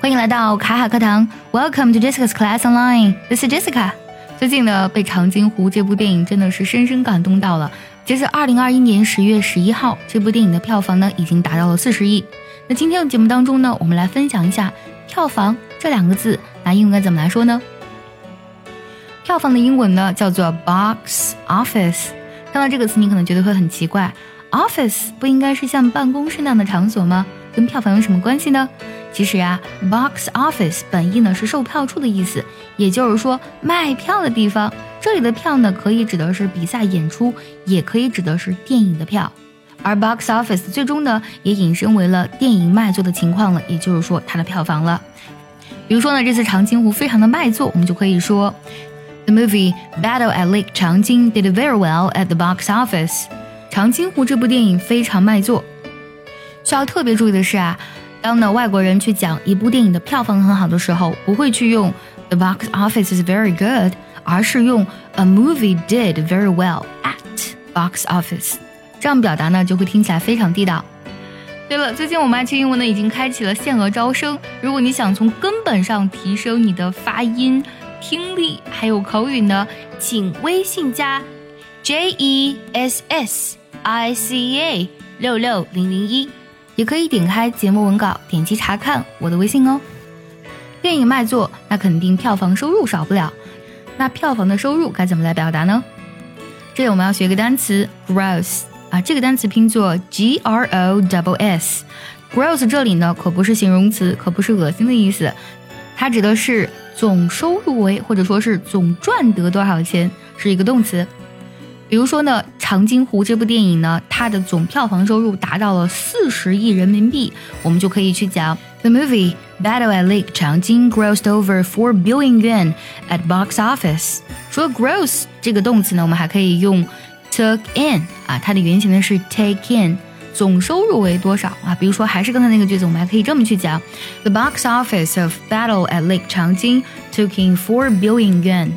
[0.00, 3.14] 欢迎来到卡卡课堂，Welcome to Jessica's Class Online。
[3.28, 3.90] This is Jessica。
[4.38, 7.70] 最近呢，被《长津湖》这部电影真的是深深感动到了。
[8.06, 12.24] 截至二零二一年十月十一号，这部电影的票房呢已经达到了四十亿。
[12.66, 14.72] 那今天的节目当中呢，我们来分享一下
[15.06, 17.60] 票房这两个字，那英文该怎么来说呢？
[19.22, 22.06] 票房的英文呢叫做 box office。
[22.54, 24.10] 看到这个词，你可能觉得会很奇怪
[24.50, 27.26] ，office 不应该是像办公室那样的场所吗？
[27.54, 28.66] 跟票房有什么关系呢？
[29.12, 32.44] 其实啊，box office 本意呢是售票处的意思，
[32.76, 34.72] 也就是说卖票的地方。
[35.00, 37.34] 这里的票呢，可以指的是比赛演出，
[37.64, 39.30] 也可以指的是电影的票。
[39.82, 45.00] 而 box office 最终呢，也引申为了电影卖座的情况了，也就是说它的票房了。
[45.88, 48.54] 比如说呢，这次长津湖非常的卖座，我们就可以说
[49.26, 53.24] ，The movie Battle at Lake Changjin did very well at the box office。
[53.70, 55.64] 长津湖这部电影非常卖座。
[56.62, 57.76] 需要特别注意的是啊。
[58.22, 61.92] 当呢外国人去讲一部电影的票房很好的时候，不会去用
[62.28, 63.92] the box office is very good，
[64.24, 68.54] 而是用 a movie did very well at box office，
[69.00, 70.84] 这样表达呢就会听起来非常地道。
[71.68, 77.64] 对了，最近我们爱趣英文呢已经开启了限额招生，如果你想从根本上提升你的发音、
[78.00, 79.66] 听力还有口语呢，
[79.98, 81.22] 请微信加
[81.82, 86.28] J E S S I C A 六六零零一。
[86.80, 89.78] 也可以点开节目文稿，点击查看我的微信哦。
[90.80, 93.30] 电影卖座，那肯定票房收入少不了。
[93.98, 95.84] 那票房的收入该怎么来表达呢？
[96.72, 101.84] 这里我们要学个单词 gross 啊，这个单词拼作 g r o w s。
[102.34, 105.30] gross 这里呢可不是形容词，可不是恶心的意思，
[105.98, 111.06] 它指的是总收入为或者说是总赚得多少钱，是一个动词。
[111.90, 122.73] 比如说呢，《长津湖》这部电影呢，它的总票房收入达到了四十亿人民币，我们就可以去讲 The movie Battle at Lake Changjin grossed over four billion yuan
[123.09, 124.19] at box office。
[124.51, 126.85] 除了 gross 这个动词呢，我们还可以用
[127.31, 129.97] took in 啊，它的原型呢是 take in，
[130.33, 131.75] 总收入为多少啊？
[131.79, 133.81] 比如说还是刚才那个句子，我们还可以这么去讲：
[134.23, 136.83] The box office of Battle at Lake Changjin
[137.13, 138.69] took in four billion yuan。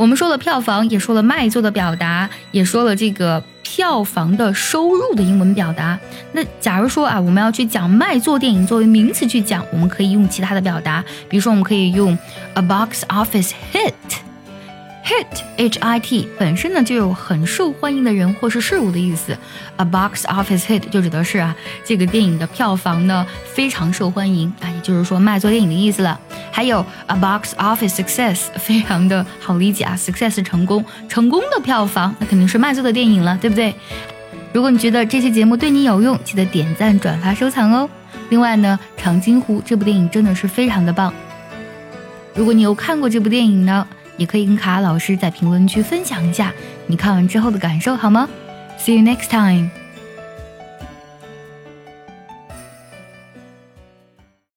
[0.00, 5.98] 我们说了票房，也说了卖座的表达，也说了这个票房的收入的英文表达。
[6.32, 12.16] 那假如说啊，我们要去讲卖座电影作为名词去讲，我们可以用其他的表达，比如说我们可以用
[12.54, 13.92] a box office hit。
[15.04, 15.26] hit
[15.58, 19.36] h i t 本身呢就有很受欢迎的人或是事物的意思
[19.76, 26.18] ，a box office hit 就指的是啊这个电影的票房呢非常受欢迎啊，也就是说卖座电影的意思了。
[26.50, 33.74] 还有 a box office success 非常的好理解啊，success 成功，成功的票房那肯定是卖座的电影了，对不对？
[34.52, 37.88] 如果你觉得这期节目对你有用，记得点赞、转发、收藏哦。
[38.28, 41.12] 另外呢，《长津湖》这部电影真的是非常的棒。
[42.34, 43.86] 如果你有看过这部电影呢？
[44.16, 46.52] 也可以跟卡老师在评论区分享一下
[46.86, 48.28] 你看完之后的感受，好吗
[48.78, 49.79] ？See you next time.